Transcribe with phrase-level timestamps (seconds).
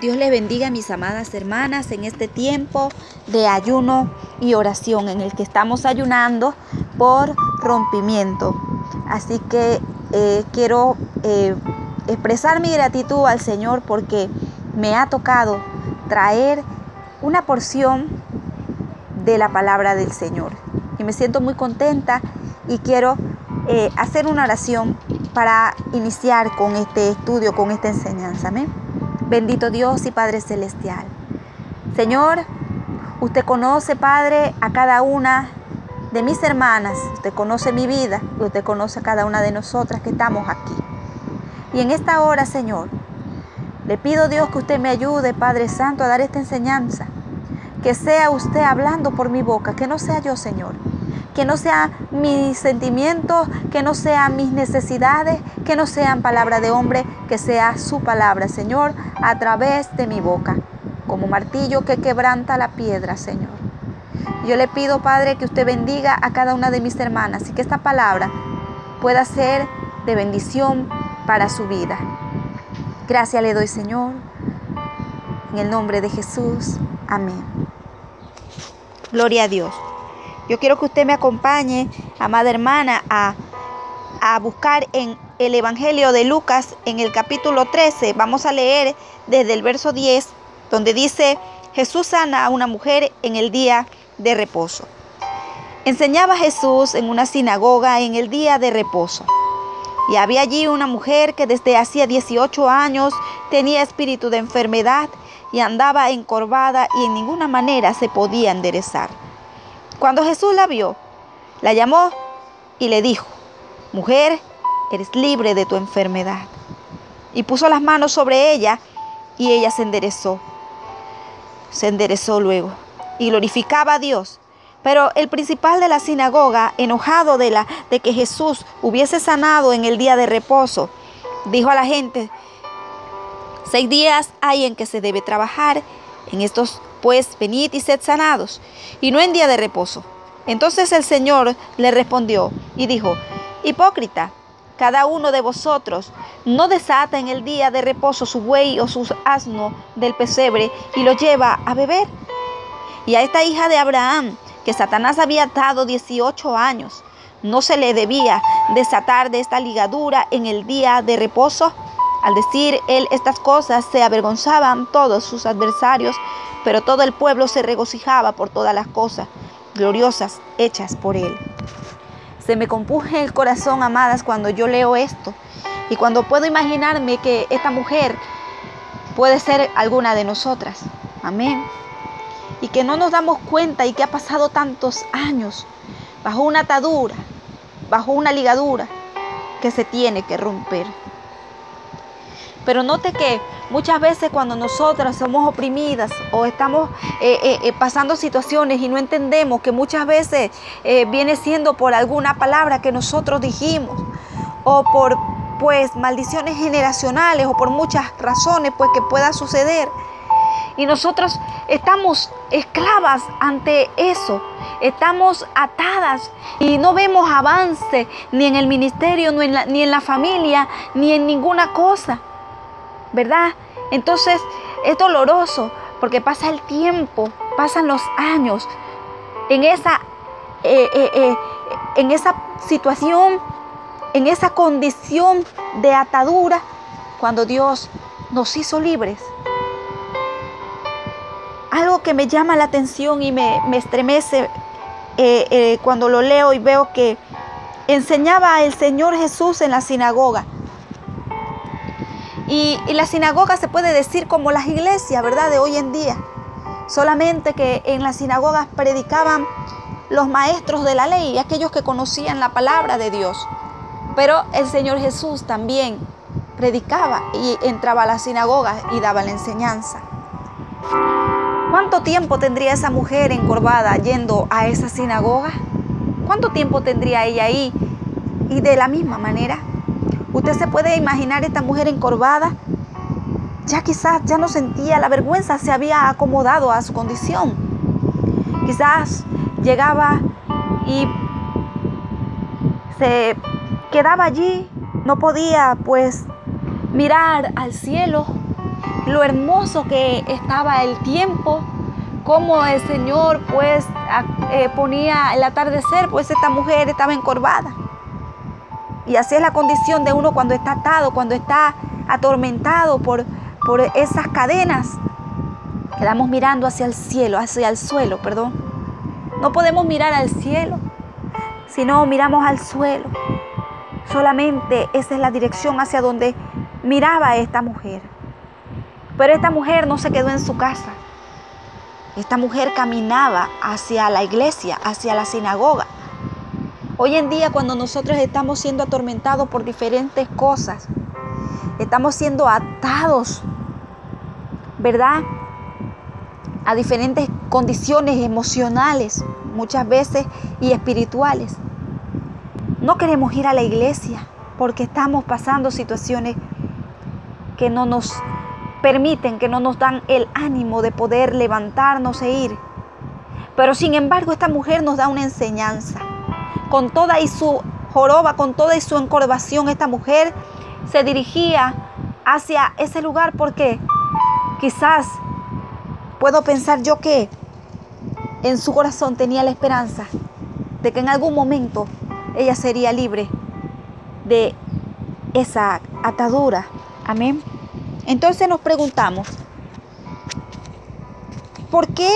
[0.00, 2.88] Dios les bendiga a mis amadas hermanas en este tiempo
[3.28, 4.10] de ayuno
[4.40, 6.54] y oración en el que estamos ayunando
[6.98, 8.54] por rompimiento.
[9.08, 9.80] Así que
[10.12, 11.54] eh, quiero eh,
[12.08, 14.28] expresar mi gratitud al Señor porque
[14.76, 15.60] me ha tocado
[16.08, 16.62] traer
[17.22, 18.06] una porción
[19.24, 20.52] de la palabra del Señor.
[20.98, 22.20] Y me siento muy contenta
[22.68, 23.16] y quiero
[23.68, 24.98] eh, hacer una oración
[25.32, 28.48] para iniciar con este estudio, con esta enseñanza.
[28.48, 28.83] Amén.
[29.34, 31.06] Bendito Dios y Padre Celestial.
[31.96, 32.38] Señor,
[33.20, 35.48] usted conoce, Padre, a cada una
[36.12, 36.96] de mis hermanas.
[37.14, 40.76] Usted conoce mi vida y usted conoce a cada una de nosotras que estamos aquí.
[41.72, 42.88] Y en esta hora, Señor,
[43.88, 47.08] le pido Dios que usted me ayude, Padre Santo, a dar esta enseñanza.
[47.82, 50.74] Que sea usted hablando por mi boca, que no sea yo, Señor
[51.34, 56.70] que no sean mis sentimientos, que no sean mis necesidades, que no sean palabra de
[56.70, 60.56] hombre, que sea su palabra, Señor, a través de mi boca,
[61.06, 63.50] como martillo que quebranta la piedra, Señor.
[64.46, 67.62] Yo le pido, Padre, que usted bendiga a cada una de mis hermanas y que
[67.62, 68.30] esta palabra
[69.00, 69.66] pueda ser
[70.06, 70.88] de bendición
[71.26, 71.98] para su vida.
[73.08, 74.12] Gracias le doy, Señor.
[75.52, 76.78] En el nombre de Jesús.
[77.08, 77.42] Amén.
[79.12, 79.74] Gloria a Dios.
[80.48, 83.34] Yo quiero que usted me acompañe, amada hermana, a,
[84.40, 88.14] buscar en el Evangelio de Lucas en el capítulo 13.
[88.14, 88.94] Vamos a leer
[89.26, 90.28] desde el verso 10,
[90.70, 91.38] donde dice,
[91.74, 93.86] Jesús sana a una mujer en el día
[94.18, 94.86] de reposo.
[95.84, 99.24] Enseñaba Jesús en una sinagoga en el día de reposo.
[100.10, 103.12] Y había allí una mujer que desde hacía 18 años
[103.50, 105.08] tenía espíritu de enfermedad
[105.52, 109.23] y andaba encorvada y en ninguna manera se podía enderezar.
[110.04, 110.96] Cuando Jesús la vio,
[111.62, 112.10] la llamó
[112.78, 113.24] y le dijo,
[113.94, 114.38] mujer,
[114.92, 116.42] eres libre de tu enfermedad.
[117.32, 118.80] Y puso las manos sobre ella
[119.38, 120.40] y ella se enderezó.
[121.70, 122.70] Se enderezó luego
[123.18, 124.40] y glorificaba a Dios.
[124.82, 129.86] Pero el principal de la sinagoga, enojado de, la, de que Jesús hubiese sanado en
[129.86, 130.90] el día de reposo,
[131.46, 132.28] dijo a la gente,
[133.70, 135.82] seis días hay en que se debe trabajar,
[136.32, 138.60] en estos pues venid y sed sanados,
[139.00, 140.02] y no en día de reposo.
[140.46, 143.16] Entonces el Señor le respondió y dijo,
[143.62, 144.30] Hipócrita,
[144.78, 146.10] cada uno de vosotros
[146.44, 151.02] no desata en el día de reposo su buey o su asno del pesebre y
[151.02, 152.08] lo lleva a beber.
[153.06, 157.04] Y a esta hija de Abraham, que Satanás había atado 18 años,
[157.42, 158.42] ¿no se le debía
[158.74, 161.72] desatar de esta ligadura en el día de reposo?
[162.24, 166.16] Al decir él estas cosas, se avergonzaban todos sus adversarios,
[166.64, 169.28] pero todo el pueblo se regocijaba por todas las cosas
[169.74, 171.36] gloriosas hechas por Él.
[172.44, 175.34] Se me compuje el corazón, amadas, cuando yo leo esto
[175.90, 178.16] y cuando puedo imaginarme que esta mujer
[179.16, 180.80] puede ser alguna de nosotras.
[181.22, 181.62] Amén.
[182.60, 185.66] Y que no nos damos cuenta y que ha pasado tantos años
[186.22, 187.16] bajo una atadura,
[187.90, 188.88] bajo una ligadura
[189.60, 190.86] que se tiene que romper.
[192.64, 196.88] Pero note que muchas veces cuando nosotras somos oprimidas o estamos
[197.20, 200.50] eh, eh, eh, pasando situaciones y no entendemos que muchas veces
[200.82, 204.00] viene siendo por alguna palabra que nosotros dijimos
[204.64, 205.16] o por
[205.58, 209.88] pues maldiciones generacionales o por muchas razones pues que pueda suceder.
[210.76, 211.38] Y nosotros
[211.68, 214.42] estamos esclavas ante eso,
[214.80, 220.00] estamos atadas y no vemos avance ni en el ministerio, ni en ni en la
[220.00, 222.18] familia, ni en ninguna cosa.
[223.14, 223.54] ¿Verdad?
[223.90, 224.40] Entonces
[224.84, 225.70] es doloroso
[226.00, 228.68] porque pasa el tiempo, pasan los años
[229.48, 230.00] en esa,
[230.62, 231.36] eh, eh, eh,
[231.96, 232.34] en esa
[232.68, 233.40] situación,
[234.12, 235.46] en esa condición
[235.80, 236.60] de atadura,
[237.20, 237.88] cuando Dios
[238.32, 239.18] nos hizo libres.
[241.70, 244.50] Algo que me llama la atención y me, me estremece
[245.82, 247.16] cuando lo leo y veo que
[247.86, 250.44] enseñaba el Señor Jesús en la sinagoga.
[252.46, 255.50] Y, la sinagoga se puede decir como las iglesias, ¿verdad?
[255.50, 256.16] De hoy en día.
[256.88, 259.46] Solamente que en las sinagogas predicaban
[260.10, 263.48] los maestros de la ley, aquellos que conocían la palabra de Dios.
[264.16, 265.98] Pero el Señor Jesús también
[266.58, 270.00] predicaba y entraba a las sinagogas y daba la enseñanza.
[271.70, 275.52] ¿Cuánto tiempo tendría esa mujer encorvada yendo a esa sinagoga?
[276.26, 277.72] ¿Cuánto tiempo tendría ella ahí?
[278.50, 279.58] Y de la misma manera,
[280.34, 282.50] Usted se puede imaginar esta mujer encorvada.
[283.66, 287.54] Ya quizás ya no sentía la vergüenza, se había acomodado a su condición.
[288.66, 289.24] Quizás
[289.62, 290.20] llegaba
[290.86, 291.08] y
[292.98, 293.36] se
[293.92, 294.68] quedaba allí,
[295.04, 296.24] no podía pues
[296.92, 298.26] mirar al cielo,
[299.06, 301.62] lo hermoso que estaba el tiempo,
[302.24, 303.86] cómo el Señor pues
[304.50, 307.83] eh, ponía el atardecer, pues esta mujer estaba encorvada.
[309.06, 311.74] Y así es la condición de uno cuando está atado, cuando está
[312.08, 313.24] atormentado por,
[313.66, 314.88] por esas cadenas.
[315.98, 318.52] Quedamos mirando hacia el cielo, hacia el suelo, perdón.
[319.40, 320.78] No podemos mirar al cielo,
[321.68, 323.10] sino miramos al suelo.
[324.10, 326.34] Solamente esa es la dirección hacia donde
[326.82, 328.02] miraba esta mujer.
[329.16, 330.92] Pero esta mujer no se quedó en su casa.
[332.16, 335.86] Esta mujer caminaba hacia la iglesia, hacia la sinagoga.
[336.96, 340.86] Hoy en día cuando nosotros estamos siendo atormentados por diferentes cosas,
[341.80, 343.42] estamos siendo atados,
[344.78, 345.22] ¿verdad?
[346.64, 349.24] A diferentes condiciones emocionales,
[349.56, 350.24] muchas veces,
[350.60, 351.56] y espirituales.
[352.80, 356.36] No queremos ir a la iglesia porque estamos pasando situaciones
[357.56, 358.12] que no nos
[358.82, 362.56] permiten, que no nos dan el ánimo de poder levantarnos e ir.
[363.56, 366.13] Pero sin embargo esta mujer nos da una enseñanza.
[366.74, 367.62] Con toda y su
[367.92, 370.34] joroba, con toda y su encorvación, esta mujer
[370.90, 371.72] se dirigía
[372.24, 373.78] hacia ese lugar porque
[374.60, 375.06] quizás
[376.18, 377.28] puedo pensar yo que
[378.42, 380.06] en su corazón tenía la esperanza
[380.82, 381.86] de que en algún momento
[382.34, 383.28] ella sería libre
[384.24, 384.52] de
[385.32, 386.66] esa atadura.
[387.06, 387.40] Amén.
[388.04, 389.28] Entonces nos preguntamos,
[391.70, 392.10] ¿por qué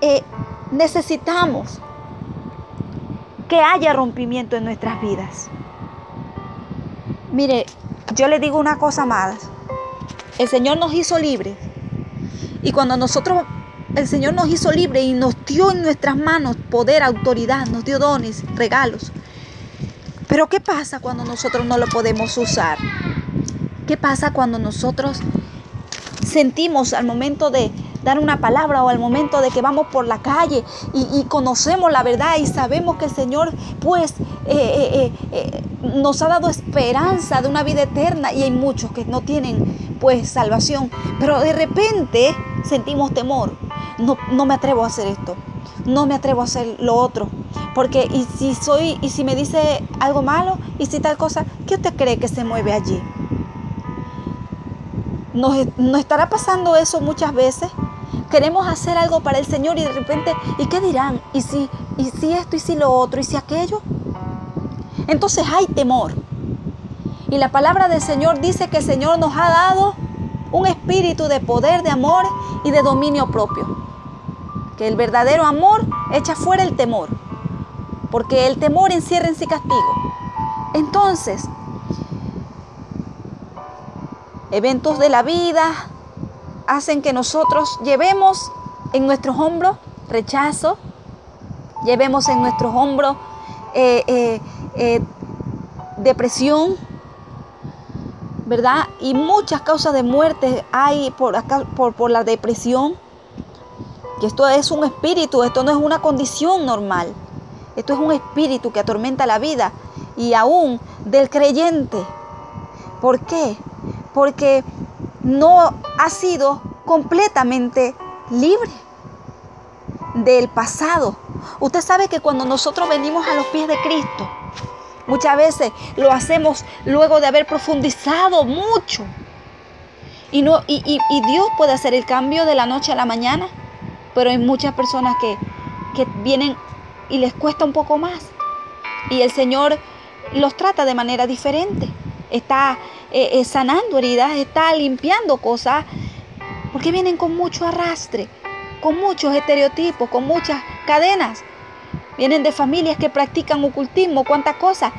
[0.00, 0.22] eh,
[0.70, 1.82] necesitamos
[3.48, 5.48] que haya rompimiento en nuestras vidas?
[7.32, 7.66] Mire,
[8.14, 9.36] yo le digo una cosa más.
[10.38, 11.56] El Señor nos hizo libres.
[12.62, 13.44] Y cuando nosotros,
[13.94, 17.98] el Señor nos hizo libres y nos dio en nuestras manos poder, autoridad, nos dio
[17.98, 19.12] dones, regalos.
[20.28, 22.78] Pero ¿qué pasa cuando nosotros no lo podemos usar?
[23.86, 25.20] ¿Qué pasa cuando nosotros
[26.26, 27.70] sentimos al momento de
[28.06, 30.62] dar una palabra o al momento de que vamos por la calle
[30.94, 34.12] y, conocemos la verdad y sabemos que el Señor pues
[34.46, 39.04] eh, eh, eh, nos ha dado esperanza de una vida eterna y hay muchos que
[39.04, 40.88] no tienen pues salvación,
[41.18, 43.52] pero de repente sentimos temor.
[43.98, 45.34] No, no me atrevo a hacer esto,
[45.84, 47.28] no me atrevo a hacer lo otro,
[47.74, 51.74] porque y si soy y si me dice algo malo y si tal cosa, ¿qué
[51.74, 53.02] usted cree que se mueve allí?
[55.36, 55.54] Nos,
[55.98, 57.70] estará pasando eso muchas veces.
[58.30, 61.20] Queremos hacer algo para el Señor y de repente, ¿y qué dirán?
[61.32, 63.80] ¿Y si, y si esto, y si lo otro, y si aquello?
[65.06, 66.14] Entonces hay temor.
[67.28, 69.94] Y la palabra del Señor dice que el Señor nos ha dado
[70.52, 72.24] un espíritu de poder, de amor
[72.64, 73.66] y de dominio propio.
[74.76, 77.08] Que el verdadero amor echa fuera el temor.
[78.10, 79.94] Porque el temor encierra en sí castigo.
[80.74, 81.44] Entonces,
[84.50, 85.72] eventos de la vida
[86.66, 88.50] hacen que nosotros llevemos
[88.92, 89.76] en nuestros hombros
[90.08, 90.78] rechazo,
[91.84, 93.16] llevemos en nuestros hombros
[93.74, 94.40] eh, eh,
[94.76, 95.02] eh,
[95.98, 96.76] depresión,
[98.46, 98.86] ¿verdad?
[99.00, 101.36] Y muchas causas de muerte hay por,
[101.74, 102.94] por, por la depresión.
[104.20, 107.12] Que esto es un espíritu, esto no es una condición normal.
[107.74, 109.72] Esto es un espíritu que atormenta la vida
[110.16, 111.98] y aún del creyente.
[113.02, 113.58] ¿Por qué?
[114.16, 114.64] porque
[115.26, 117.96] no ha sido completamente
[118.30, 118.70] libre
[120.14, 121.16] del pasado.
[121.58, 124.30] Usted sabe que cuando nosotros venimos a los pies de Cristo,
[125.08, 129.04] muchas veces lo hacemos luego de haber profundizado mucho.
[130.30, 133.48] Y, no, y, Dios puede hacer el cambio de la noche a la mañana,
[134.14, 135.36] pero hay muchas personas que,
[135.96, 136.56] que vienen
[137.08, 138.28] y les cuesta un poco más.
[139.10, 139.76] Y el Señor
[140.32, 141.88] los trata de manera diferente
[142.30, 142.78] está
[143.12, 145.84] eh, eh, sanando heridas, está limpiando cosas,
[146.72, 148.28] porque vienen con mucho arrastre,
[148.80, 151.42] con muchos estereotipos, con muchas cadenas.
[152.18, 154.92] Vienen de familias que practican ocultismo, cuántas cosas.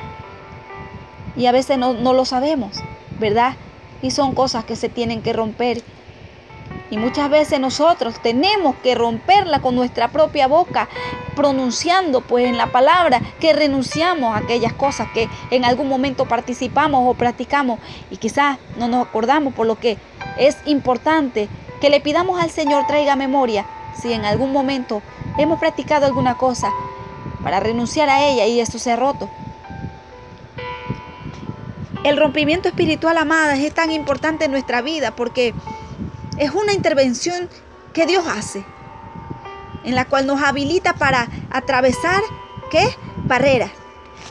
[1.36, 2.80] Y a veces no, no lo sabemos,
[3.20, 3.56] ¿verdad?
[4.02, 5.84] Y son cosas que se tienen que romper
[6.90, 10.88] y muchas veces nosotros tenemos que romperla con nuestra propia boca,
[11.36, 17.02] pronunciando pues en la palabra que renunciamos a aquellas cosas que en algún momento participamos
[17.06, 17.80] o practicamos
[18.10, 19.98] y quizás no nos acordamos, por lo que
[20.38, 21.50] es importante
[21.82, 23.66] que le pidamos al Señor traiga memoria
[24.02, 25.02] si en algún momento
[25.38, 26.72] hemos practicado alguna cosa
[27.44, 29.30] para renunciar a ella y esto se ha roto.
[32.04, 35.54] El rompimiento espiritual, amadas, es tan importante en nuestra vida porque
[36.38, 37.50] es una intervención
[37.94, 38.64] que Dios hace,
[39.84, 42.22] en la cual nos habilita para atravesar,
[42.70, 42.96] ¿qué?
[43.26, 43.72] Barreras,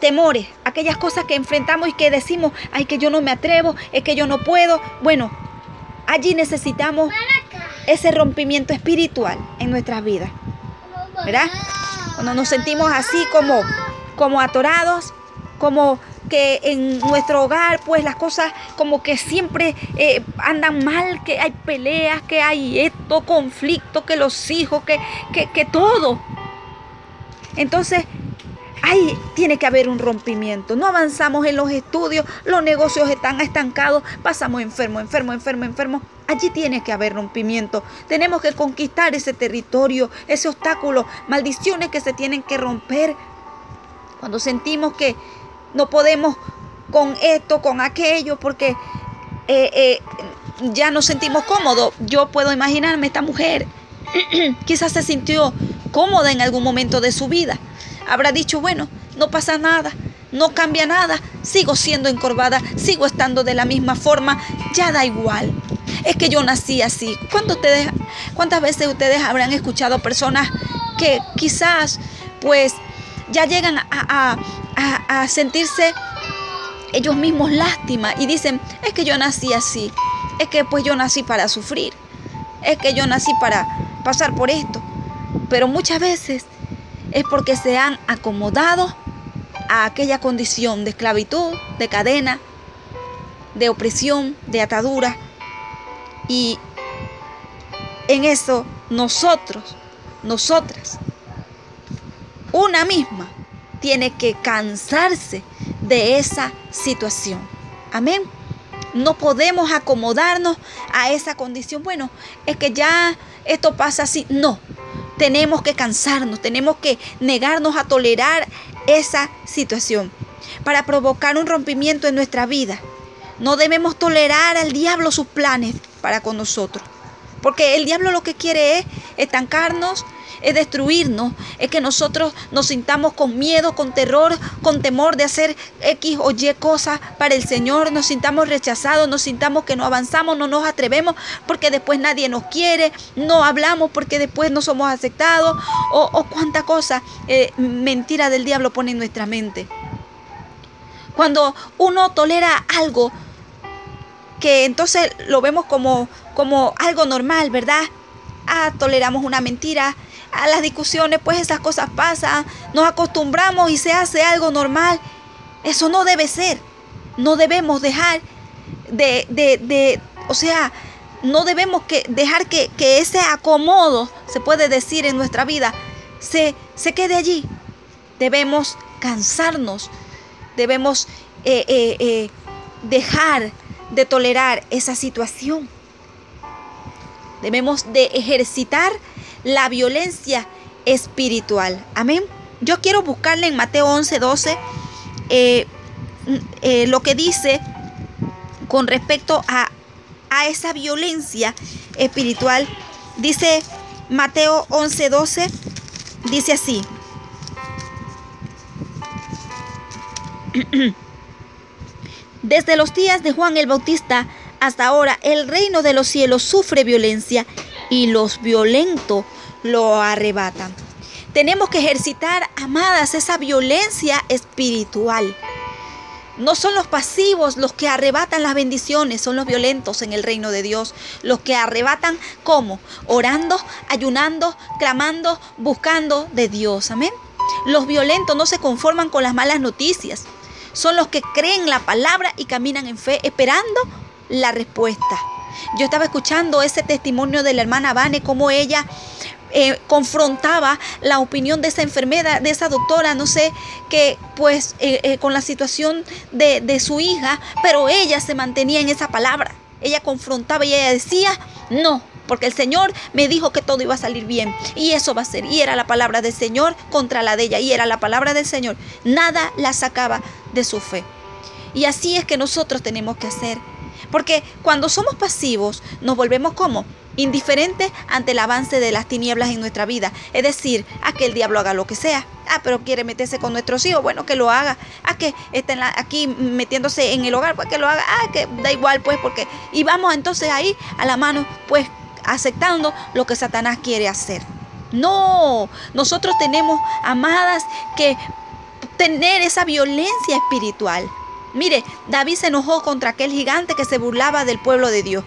[0.00, 4.02] temores, aquellas cosas que enfrentamos y que decimos, ay, que yo no me atrevo, es
[4.02, 4.80] que yo no puedo.
[5.02, 5.30] Bueno,
[6.06, 7.12] allí necesitamos
[7.86, 10.30] ese rompimiento espiritual en nuestras vidas.
[11.24, 11.46] ¿Verdad?
[12.14, 13.62] Cuando nos sentimos así como,
[14.16, 15.12] como atorados,
[15.58, 15.98] como
[16.28, 21.52] que en nuestro hogar pues las cosas como que siempre eh, andan mal, que hay
[21.64, 24.98] peleas, que hay esto, conflicto, que los hijos, que,
[25.32, 26.20] que, que todo.
[27.56, 28.04] Entonces,
[28.82, 30.76] ahí tiene que haber un rompimiento.
[30.76, 36.02] No avanzamos en los estudios, los negocios están estancados, pasamos enfermo, enfermo, enfermo, enfermo.
[36.28, 37.82] Allí tiene que haber rompimiento.
[38.08, 43.16] Tenemos que conquistar ese territorio, ese obstáculo, maldiciones que se tienen que romper.
[44.20, 45.14] Cuando sentimos que
[45.76, 46.36] no podemos
[46.90, 48.74] con esto, con aquello, porque
[49.48, 50.00] eh, eh,
[50.72, 51.94] ya nos sentimos cómodos.
[52.00, 53.66] Yo puedo imaginarme esta mujer,
[54.64, 55.52] quizás se sintió
[55.92, 57.58] cómoda en algún momento de su vida.
[58.08, 59.92] Habrá dicho, bueno, no pasa nada,
[60.32, 64.42] no cambia nada, sigo siendo encorvada, sigo estando de la misma forma,
[64.74, 65.52] ya da igual.
[66.04, 67.16] Es que yo nací así.
[67.48, 67.88] ustedes,
[68.34, 70.48] ¿Cuántas veces ustedes habrán escuchado personas
[70.98, 72.00] que quizás
[72.40, 72.74] pues
[73.30, 74.36] ya llegan a,
[75.28, 75.92] sentirse
[76.92, 79.90] ellos mismos lástima y dicen, es que yo nací así,
[80.38, 81.92] es que pues yo nací para sufrir,
[82.62, 83.66] es que yo nací para
[84.04, 84.80] pasar por esto.
[85.48, 86.46] Pero muchas veces
[87.12, 88.94] es porque se han acomodado
[89.68, 92.38] a aquella condición de esclavitud, de cadena,
[93.54, 95.16] de opresión, de atadura.
[96.28, 96.58] Y
[98.08, 99.76] en eso nosotros,
[100.22, 100.98] nosotras,
[102.56, 103.28] una misma,
[103.80, 105.42] tiene que cansarse
[105.82, 107.38] de esa situación.
[107.92, 108.22] Amén.
[108.94, 110.56] No podemos acomodarnos
[110.92, 111.82] a esa condición.
[111.82, 112.08] Bueno,
[112.46, 114.24] es que ya esto pasa así.
[114.30, 114.58] No,
[115.18, 118.48] tenemos que cansarnos, tenemos que negarnos a tolerar
[118.86, 120.10] esa situación
[120.64, 122.80] para provocar un rompimiento en nuestra vida.
[123.38, 126.82] No debemos tolerar al diablo sus planes para con nosotros.
[127.42, 128.86] Porque el diablo lo que quiere es
[129.18, 130.06] estancarnos,
[130.46, 135.56] es destruirnos, es que nosotros nos sintamos con miedo, con terror, con temor de hacer
[135.80, 140.38] X o Y cosas para el Señor, nos sintamos rechazados, nos sintamos que no avanzamos,
[140.38, 145.56] no nos atrevemos porque después nadie nos quiere, no hablamos porque después no somos aceptados
[145.92, 149.66] o, o cuánta cosa eh, mentira del diablo pone en nuestra mente.
[151.16, 153.10] Cuando uno tolera algo,
[154.38, 157.82] que entonces lo vemos como, como algo normal, ¿verdad?
[158.46, 159.96] Ah, toleramos una mentira,
[160.32, 165.00] a las discusiones, pues esas cosas pasan, nos acostumbramos y se hace algo normal.
[165.64, 166.60] Eso no debe ser.
[167.16, 168.20] No debemos dejar
[168.90, 170.72] de, de, de o sea,
[171.22, 175.74] no debemos que dejar que, ese acomodo, se puede decir, en nuestra vida,
[176.20, 177.44] se, se quede allí.
[178.18, 179.90] Debemos cansarnos,
[180.56, 181.06] debemos
[181.44, 182.30] eh, eh, eh,
[182.82, 183.52] dejar
[183.90, 185.68] de tolerar esa situación.
[187.42, 188.92] Debemos de ejercitar
[189.46, 190.46] la violencia
[190.86, 191.82] espiritual.
[191.94, 192.24] Amén.
[192.60, 194.58] Yo quiero buscarle en Mateo 11, 12
[195.28, 195.66] eh,
[196.62, 197.60] eh, lo que dice
[198.66, 199.70] con respecto a,
[200.30, 201.54] a esa violencia
[201.96, 202.66] espiritual.
[203.18, 203.62] Dice
[204.10, 205.46] Mateo 11, 12,
[206.28, 206.82] dice así.
[212.42, 214.26] Desde los días de Juan el Bautista
[214.58, 217.46] hasta ahora, el reino de los cielos sufre violencia
[217.90, 219.24] y los violentos
[219.66, 220.74] lo arrebatan.
[221.32, 225.36] Tenemos que ejercitar, amadas, esa violencia espiritual.
[226.38, 230.50] No son los pasivos los que arrebatan las bendiciones, son los violentos en el reino
[230.50, 230.94] de Dios.
[231.22, 232.78] Los que arrebatan, ¿cómo?
[233.06, 233.58] Orando,
[233.88, 236.90] ayunando, clamando, buscando de Dios.
[236.90, 237.12] Amén.
[237.66, 240.24] Los violentos no se conforman con las malas noticias.
[240.72, 243.80] Son los que creen la palabra y caminan en fe, esperando
[244.28, 245.20] la respuesta.
[245.78, 248.86] Yo estaba escuchando ese testimonio de la hermana Vane, como ella
[249.50, 253.52] eh, confrontaba la opinión de esa enfermera, de esa doctora, no sé,
[253.88, 258.80] que pues eh, eh, con la situación de, de su hija, pero ella se mantenía
[258.80, 259.54] en esa palabra.
[259.80, 261.30] Ella confrontaba y ella decía,
[261.70, 265.22] no, porque el Señor me dijo que todo iba a salir bien y eso va
[265.22, 265.44] a ser.
[265.44, 268.46] Y era la palabra del Señor contra la de ella y era la palabra del
[268.46, 268.76] Señor.
[269.04, 270.22] Nada la sacaba
[270.52, 271.04] de su fe.
[271.74, 273.58] Y así es que nosotros tenemos que hacer.
[274.10, 276.84] Porque cuando somos pasivos nos volvemos como
[277.16, 280.12] indiferentes ante el avance de las tinieblas en nuestra vida.
[280.32, 282.24] Es decir, a que el diablo haga lo que sea.
[282.48, 284.76] Ah, pero quiere meterse con nuestros hijos, bueno, que lo haga.
[285.02, 288.04] A que estén aquí metiéndose en el hogar, pues que lo haga.
[288.06, 289.48] Ah, que da igual, pues, porque...
[289.72, 291.86] Y vamos entonces ahí a la mano, pues,
[292.24, 294.42] aceptando lo que Satanás quiere hacer.
[294.92, 297.64] No, nosotros tenemos, amadas,
[297.96, 298.16] que
[298.96, 301.08] tener esa violencia espiritual.
[301.54, 305.24] Mire, David se enojó contra aquel gigante que se burlaba del pueblo de Dios.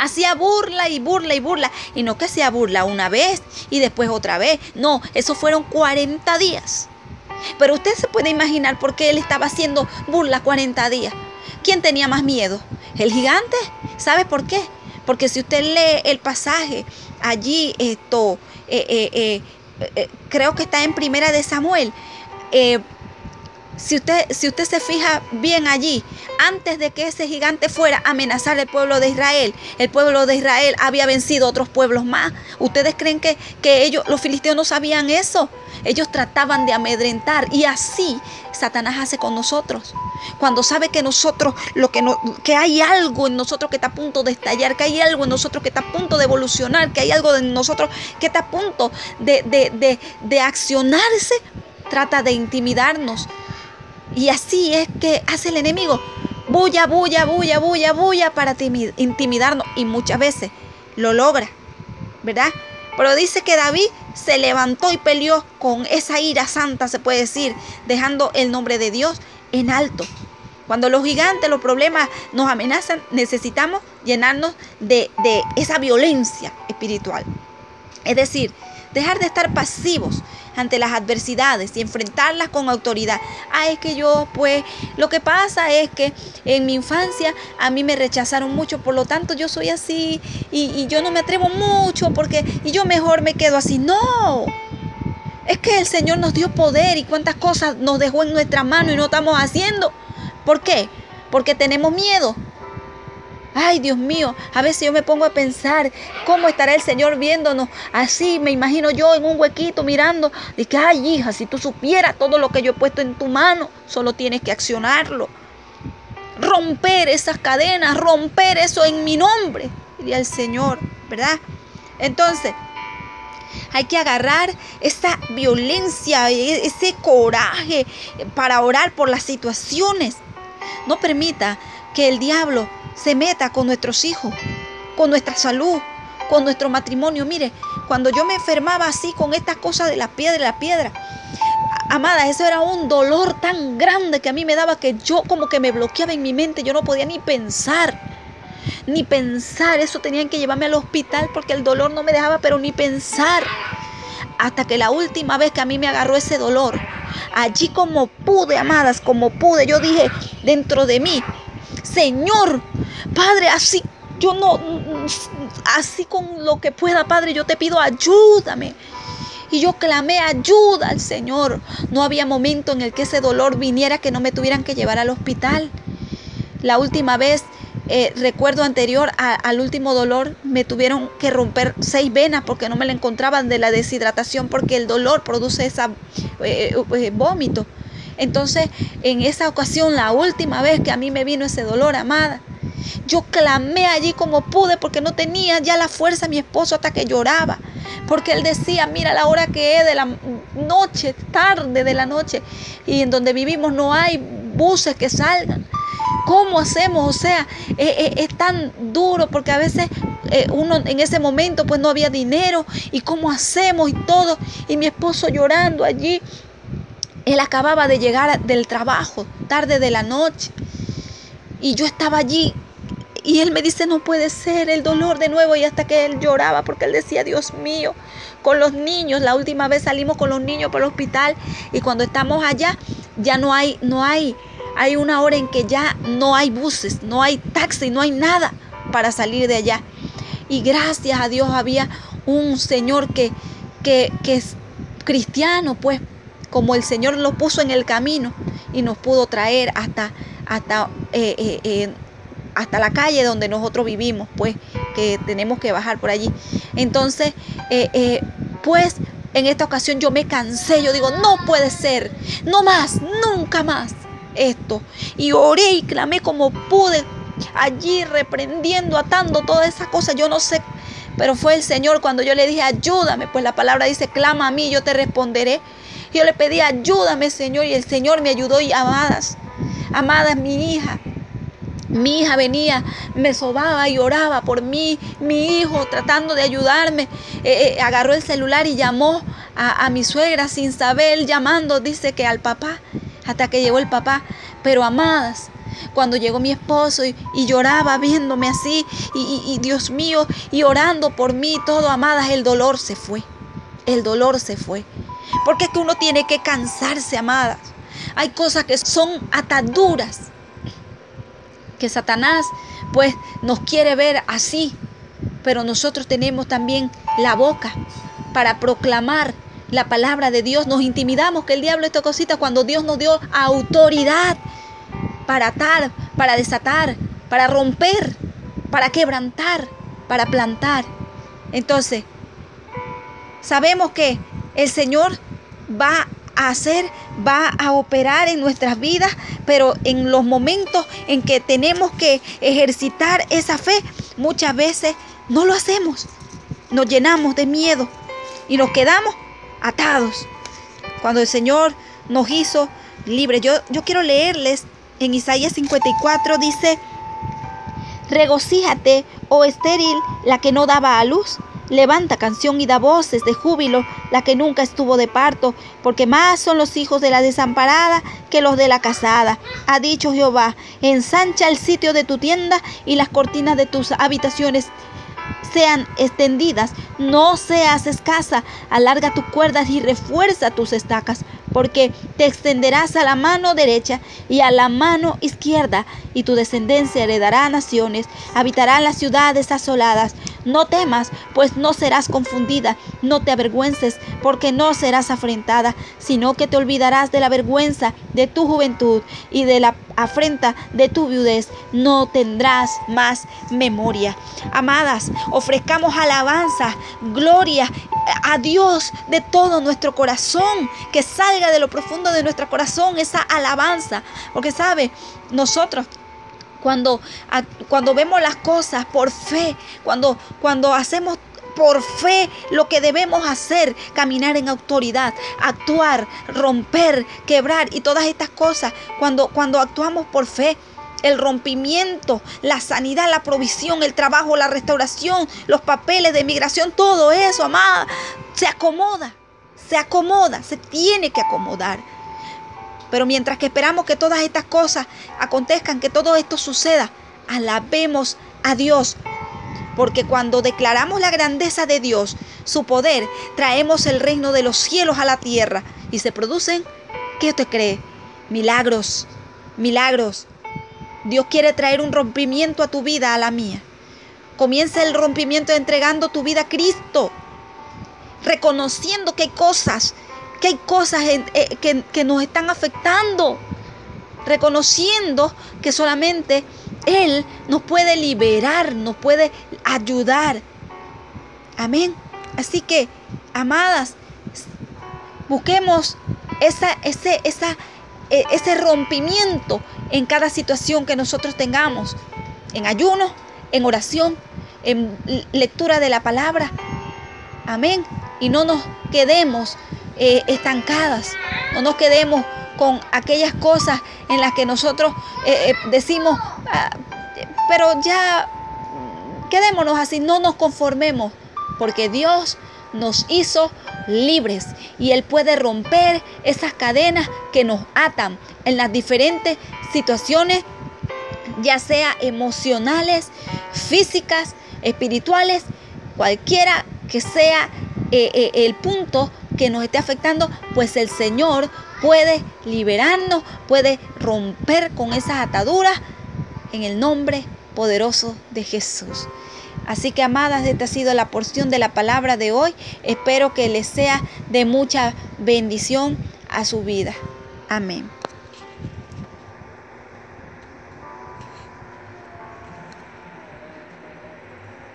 [0.00, 1.70] Hacía burla y burla y burla.
[1.94, 4.58] Y no que sea burla una vez y después otra vez.
[4.74, 6.88] No, eso fueron 40 días.
[7.58, 11.12] Pero usted se puede imaginar por qué él estaba haciendo burla 40 días.
[11.62, 12.60] ¿Quién tenía más miedo?
[12.98, 13.56] ¿El gigante?
[13.98, 14.60] ¿Sabe por qué?
[15.04, 16.84] Porque si usted lee el pasaje
[17.20, 18.38] allí, esto,
[18.68, 19.42] eh, eh,
[19.96, 21.92] eh, creo que está en Primera de Samuel.
[23.82, 26.04] Si usted, si usted se fija bien allí,
[26.38, 30.36] antes de que ese gigante fuera a amenazar al pueblo de Israel, el pueblo de
[30.36, 32.32] Israel había vencido otros pueblos más.
[32.58, 35.48] ¿Ustedes creen que, que ellos, los filisteos, no sabían eso?
[35.84, 38.20] Ellos trataban de amedrentar y así
[38.52, 39.94] Satanás hace con nosotros.
[40.38, 43.94] Cuando sabe que nosotros, lo que, no, que hay algo en nosotros que está a
[43.94, 47.00] punto de estallar, que hay algo en nosotros que está a punto de evolucionar, que
[47.00, 51.34] hay algo en nosotros que está a punto de, de, de accionarse,
[51.88, 53.26] trata de intimidarnos.
[54.14, 56.00] Y así es que hace el enemigo.
[56.48, 59.66] Bulla, bulla, bulla, bulla, bulla para intimidarnos.
[59.76, 60.50] Y muchas veces
[60.96, 61.48] lo logra,
[62.22, 62.48] ¿verdad?
[62.96, 67.54] Pero dice que David se levantó y peleó con esa ira santa, se puede decir,
[67.86, 69.20] dejando el nombre de Dios
[69.52, 70.04] en alto.
[70.66, 77.24] Cuando los gigantes, los problemas nos amenazan, necesitamos llenarnos de, de esa violencia espiritual.
[78.04, 78.52] Es decir,
[78.92, 80.22] dejar de estar pasivos
[80.56, 83.20] ante las adversidades y enfrentarlas con autoridad.
[83.52, 84.64] Ah, es que yo, pues,
[84.96, 86.12] lo que pasa es que
[86.44, 90.86] en mi infancia a mí me rechazaron mucho, por lo tanto yo soy así y,
[90.88, 93.78] yo no me atrevo mucho porque, y yo mejor me quedo así.
[93.78, 94.46] No,
[95.46, 98.92] es que el Señor nos dio poder y cuántas cosas nos dejó en nuestra mano
[98.92, 99.92] y no estamos haciendo.
[100.44, 100.88] ¿Por qué?
[101.30, 102.34] Porque tenemos miedo.
[103.54, 105.90] Ay, Dios mío, a veces yo me pongo a pensar
[106.24, 110.30] cómo estará el Señor viéndonos así, me imagino yo en un huequito mirando,
[110.68, 113.68] que, ay, hija, si tú supieras todo lo que yo he puesto en tu mano,
[113.86, 115.28] solo tienes que accionarlo.
[116.40, 120.78] Romper esas cadenas, romper eso en mi nombre, diría el Señor,
[121.08, 121.38] ¿verdad?
[121.98, 122.54] Entonces,
[123.72, 127.84] hay que agarrar esa violencia, ese coraje
[128.34, 130.16] para orar por las situaciones.
[130.86, 131.58] No permita
[131.94, 134.32] que el diablo se meta con nuestros hijos,
[134.96, 135.80] con nuestra salud,
[136.28, 137.26] con nuestro matrimonio.
[137.26, 137.52] Mire,
[137.88, 140.92] cuando yo me enfermaba así con estas cosas de la piedra y la piedra,
[141.90, 145.48] amada, eso era un dolor tan grande que a mí me daba que yo como
[145.48, 148.00] que me bloqueaba en mi mente, yo no podía ni pensar.
[148.86, 152.58] Ni pensar, eso tenían que llevarme al hospital porque el dolor no me dejaba, pero
[152.58, 153.42] ni pensar.
[154.38, 156.78] Hasta que la última vez que a mí me agarró ese dolor,
[157.34, 160.10] allí como pude, amadas, como pude, yo dije
[160.42, 161.22] dentro de mí,
[161.92, 162.60] Señor,
[163.14, 163.82] Padre, así
[164.20, 164.60] yo no,
[165.76, 168.74] así con lo que pueda, Padre, yo te pido ayúdame.
[169.50, 171.60] Y yo clamé ayuda al Señor.
[171.90, 174.98] No había momento en el que ese dolor viniera que no me tuvieran que llevar
[174.98, 175.70] al hospital.
[176.62, 177.42] La última vez,
[177.88, 182.86] eh, recuerdo anterior al último dolor, me tuvieron que romper seis venas porque no me
[182.86, 185.82] la encontraban de la deshidratación porque el dolor produce ese
[186.44, 187.66] eh, eh, vómito.
[188.20, 188.68] Entonces,
[189.02, 192.40] en esa ocasión, la última vez que a mí me vino ese dolor, amada,
[193.06, 197.06] yo clamé allí como pude porque no tenía ya la fuerza mi esposo hasta que
[197.06, 197.58] lloraba.
[198.06, 200.06] Porque él decía, mira la hora que es de la
[200.54, 202.42] noche, tarde de la noche,
[202.86, 204.18] y en donde vivimos no hay
[204.54, 205.66] buses que salgan.
[206.26, 207.16] ¿Cómo hacemos?
[207.16, 207.46] O sea,
[207.78, 209.88] e, e, es, tan duro porque a veces
[210.30, 214.36] eh, uno en ese momento pues no había dinero y cómo hacemos y todo.
[214.68, 216.20] Y mi esposo llorando allí
[217.24, 220.50] él acababa de llegar del trabajo, tarde de la noche.
[221.60, 222.54] Y yo estaba allí
[223.22, 225.54] y él me dice, no puede ser el dolor de nuevo.
[225.56, 227.94] Y hasta que él lloraba porque él decía, Dios mío,
[228.42, 231.34] con los niños, la última vez salimos con los niños por el hospital
[231.72, 232.78] y cuando estamos allá
[233.18, 234.34] ya no hay, no hay,
[234.76, 238.52] hay una hora en que ya no hay buses, no hay taxi, no hay nada
[238.92, 239.82] para salir de allá.
[240.48, 241.88] Y gracias a Dios había
[242.26, 243.30] un Señor que,
[243.82, 244.56] que, que es
[245.04, 246.00] cristiano, pues
[246.50, 248.32] como el Señor lo puso en el camino
[248.72, 250.12] y nos pudo traer hasta,
[250.46, 251.94] hasta, eh, eh, eh,
[252.54, 254.56] hasta la calle donde nosotros vivimos, pues
[254.94, 256.30] que tenemos que bajar por allí.
[256.76, 257.32] Entonces,
[258.62, 258.96] pues
[259.32, 262.10] en esta ocasión yo me cansé, yo digo, no puede ser,
[262.44, 263.92] no más, nunca más
[264.34, 264.82] esto.
[265.16, 267.04] Y oré y clamé como pude,
[267.54, 270.60] allí reprendiendo, atando todas esas cosas, yo no sé
[271.20, 274.50] pero fue el Señor cuando yo le dije, ayúdame, pues la palabra dice, clama a
[274.50, 275.60] mí, yo te responderé.
[276.12, 279.36] Yo le pedí, ayúdame Señor, y el Señor me ayudó y amadas,
[279.92, 280.98] amadas mi hija.
[281.88, 282.84] Mi hija venía,
[283.16, 287.08] me sobaba y oraba por mí, mi hijo tratando de ayudarme.
[287.42, 289.22] Eh, eh, agarró el celular y llamó
[289.56, 292.78] a, a mi suegra sin saber, llamando, dice que al papá,
[293.26, 294.22] hasta que llegó el papá.
[294.62, 295.50] Pero amadas,
[295.92, 297.14] cuando llegó mi esposo y,
[297.46, 302.78] lloraba viéndome así, y, y Dios mío, y orando por mí, todo, amadas, el dolor
[302.78, 303.22] se fue.
[303.86, 304.84] El dolor se fue.
[305.44, 307.58] Porque es que uno tiene que cansarse, amadas.
[308.14, 310.20] Hay cosas que son ataduras.
[311.78, 312.46] Que Satanás,
[312.92, 314.74] pues, nos quiere ver así.
[315.42, 317.72] Pero nosotros tenemos también la boca
[318.32, 319.34] para proclamar
[319.70, 320.66] la palabra de Dios.
[320.66, 324.36] Nos intimidamos que el diablo esta cosita cuando Dios nos dio autoridad
[325.26, 326.96] para atar, para desatar,
[327.28, 328.16] para romper,
[328.70, 329.66] para quebrantar,
[330.08, 330.84] para plantar.
[331.52, 332.04] Entonces,
[333.40, 334.18] sabemos que
[334.54, 335.18] el Señor
[335.80, 336.86] va a hacer,
[337.26, 343.26] va a operar en nuestras vidas, pero en los momentos en que tenemos que ejercitar
[343.30, 343.82] esa fe,
[344.16, 344.94] muchas veces
[345.28, 346.06] no lo hacemos.
[346.70, 347.88] Nos llenamos de miedo
[348.48, 349.14] y nos quedamos
[349.60, 350.26] atados.
[351.02, 351.74] Cuando el Señor
[352.08, 352.68] nos hizo
[353.06, 353.40] libres.
[353.40, 354.64] Yo, yo quiero leerles
[354.98, 356.78] en Isaías 54, dice,
[358.10, 361.38] regocíjate, oh estéril, la que no daba a luz.
[361.70, 366.40] Levanta canción y da voces de júbilo, la que nunca estuvo de parto, porque más
[366.40, 369.38] son los hijos de la desamparada que los de la casada.
[369.66, 374.66] Ha dicho Jehová, ensancha el sitio de tu tienda y las cortinas de tus habitaciones
[375.52, 382.96] sean extendidas, no seas escasa, alarga tus cuerdas y refuerza tus estacas, porque te extenderás
[382.96, 388.80] a la mano derecha y a la mano izquierda, y tu descendencia heredará naciones, habitará
[388.80, 390.14] las ciudades asoladas.
[390.44, 396.46] No temas, pues no serás confundida, no te avergüences, porque no serás afrentada, sino que
[396.46, 401.48] te olvidarás de la vergüenza de tu juventud y de la afrenta de tu viudez,
[401.72, 404.16] no tendrás más memoria.
[404.52, 407.70] Amadas, ofrezcamos alabanza, gloria
[408.22, 413.20] a Dios de todo nuestro corazón, que salga de lo profundo de nuestro corazón esa
[413.20, 414.90] alabanza, porque sabe,
[415.30, 415.86] nosotros
[416.62, 417.00] cuando,
[417.68, 421.18] cuando vemos las cosas por fe, cuando, cuando hacemos
[421.54, 428.30] por fe lo que debemos hacer, caminar en autoridad, actuar, romper, quebrar y todas estas
[428.30, 430.56] cosas, cuando, cuando actuamos por fe,
[431.02, 437.12] el rompimiento, la sanidad, la provisión, el trabajo, la restauración, los papeles de migración, todo
[437.12, 437.86] eso, amada,
[438.34, 439.14] se acomoda,
[439.68, 441.78] se acomoda, se tiene que acomodar.
[442.90, 444.86] Pero mientras que esperamos que todas estas cosas
[445.18, 446.90] acontezcan, que todo esto suceda,
[447.28, 448.96] alabemos a Dios.
[449.76, 454.98] Porque cuando declaramos la grandeza de Dios, su poder, traemos el reino de los cielos
[454.98, 456.64] a la tierra y se producen,
[457.20, 457.78] ¿qué te cree?
[458.28, 459.06] Milagros,
[459.56, 460.26] milagros.
[461.04, 463.62] Dios quiere traer un rompimiento a tu vida, a la mía.
[464.36, 467.10] Comienza el rompimiento entregando tu vida a Cristo,
[468.24, 469.94] reconociendo que hay cosas
[470.40, 473.38] que hay cosas eh, que, nos están afectando,
[474.26, 476.44] reconociendo que solamente
[476.86, 479.30] Él nos puede liberar, nos puede
[479.64, 480.40] ayudar.
[481.56, 481.94] Amén.
[482.36, 482.88] Así que,
[483.34, 483.94] amadas,
[485.28, 485.96] busquemos
[486.40, 487.56] esa, ese, esa,
[488.08, 491.96] e, ese rompimiento en cada situación que nosotros tengamos,
[492.54, 493.12] en ayuno,
[493.52, 494.16] en oración,
[494.62, 494.96] en
[495.32, 496.50] lectura de la palabra.
[497.46, 497.84] Amén.
[498.20, 499.56] Y no nos quedemos
[500.02, 501.12] eh, estancadas.
[501.52, 502.24] No nos quedemos
[502.56, 504.94] con aquellas cosas en las que nosotros
[505.26, 506.18] eh, eh, decimos,
[506.50, 506.70] ah,
[507.50, 508.26] pero ya
[509.28, 511.12] quedémonos así, no nos conformemos,
[511.58, 512.38] porque Dios
[512.72, 513.50] nos hizo
[513.88, 514.46] libres
[514.78, 519.36] y Él puede romper esas cadenas que nos atan en las diferentes
[519.70, 520.44] situaciones,
[521.42, 523.08] ya sea emocionales,
[523.52, 525.44] físicas, espirituales,
[525.98, 527.50] cualquiera que sea
[527.90, 529.10] el punto
[529.40, 531.48] que nos esté afectando, pues el Señor
[531.80, 535.80] puede liberarnos, puede romper con esas ataduras
[536.52, 537.24] en el nombre
[537.54, 539.08] poderoso de Jesús.
[539.66, 542.54] Así que amadas, esta ha sido la porción de la palabra de hoy.
[542.82, 545.96] Espero que les sea de mucha bendición
[546.28, 546.92] a su vida.
[547.48, 547.99] Amén.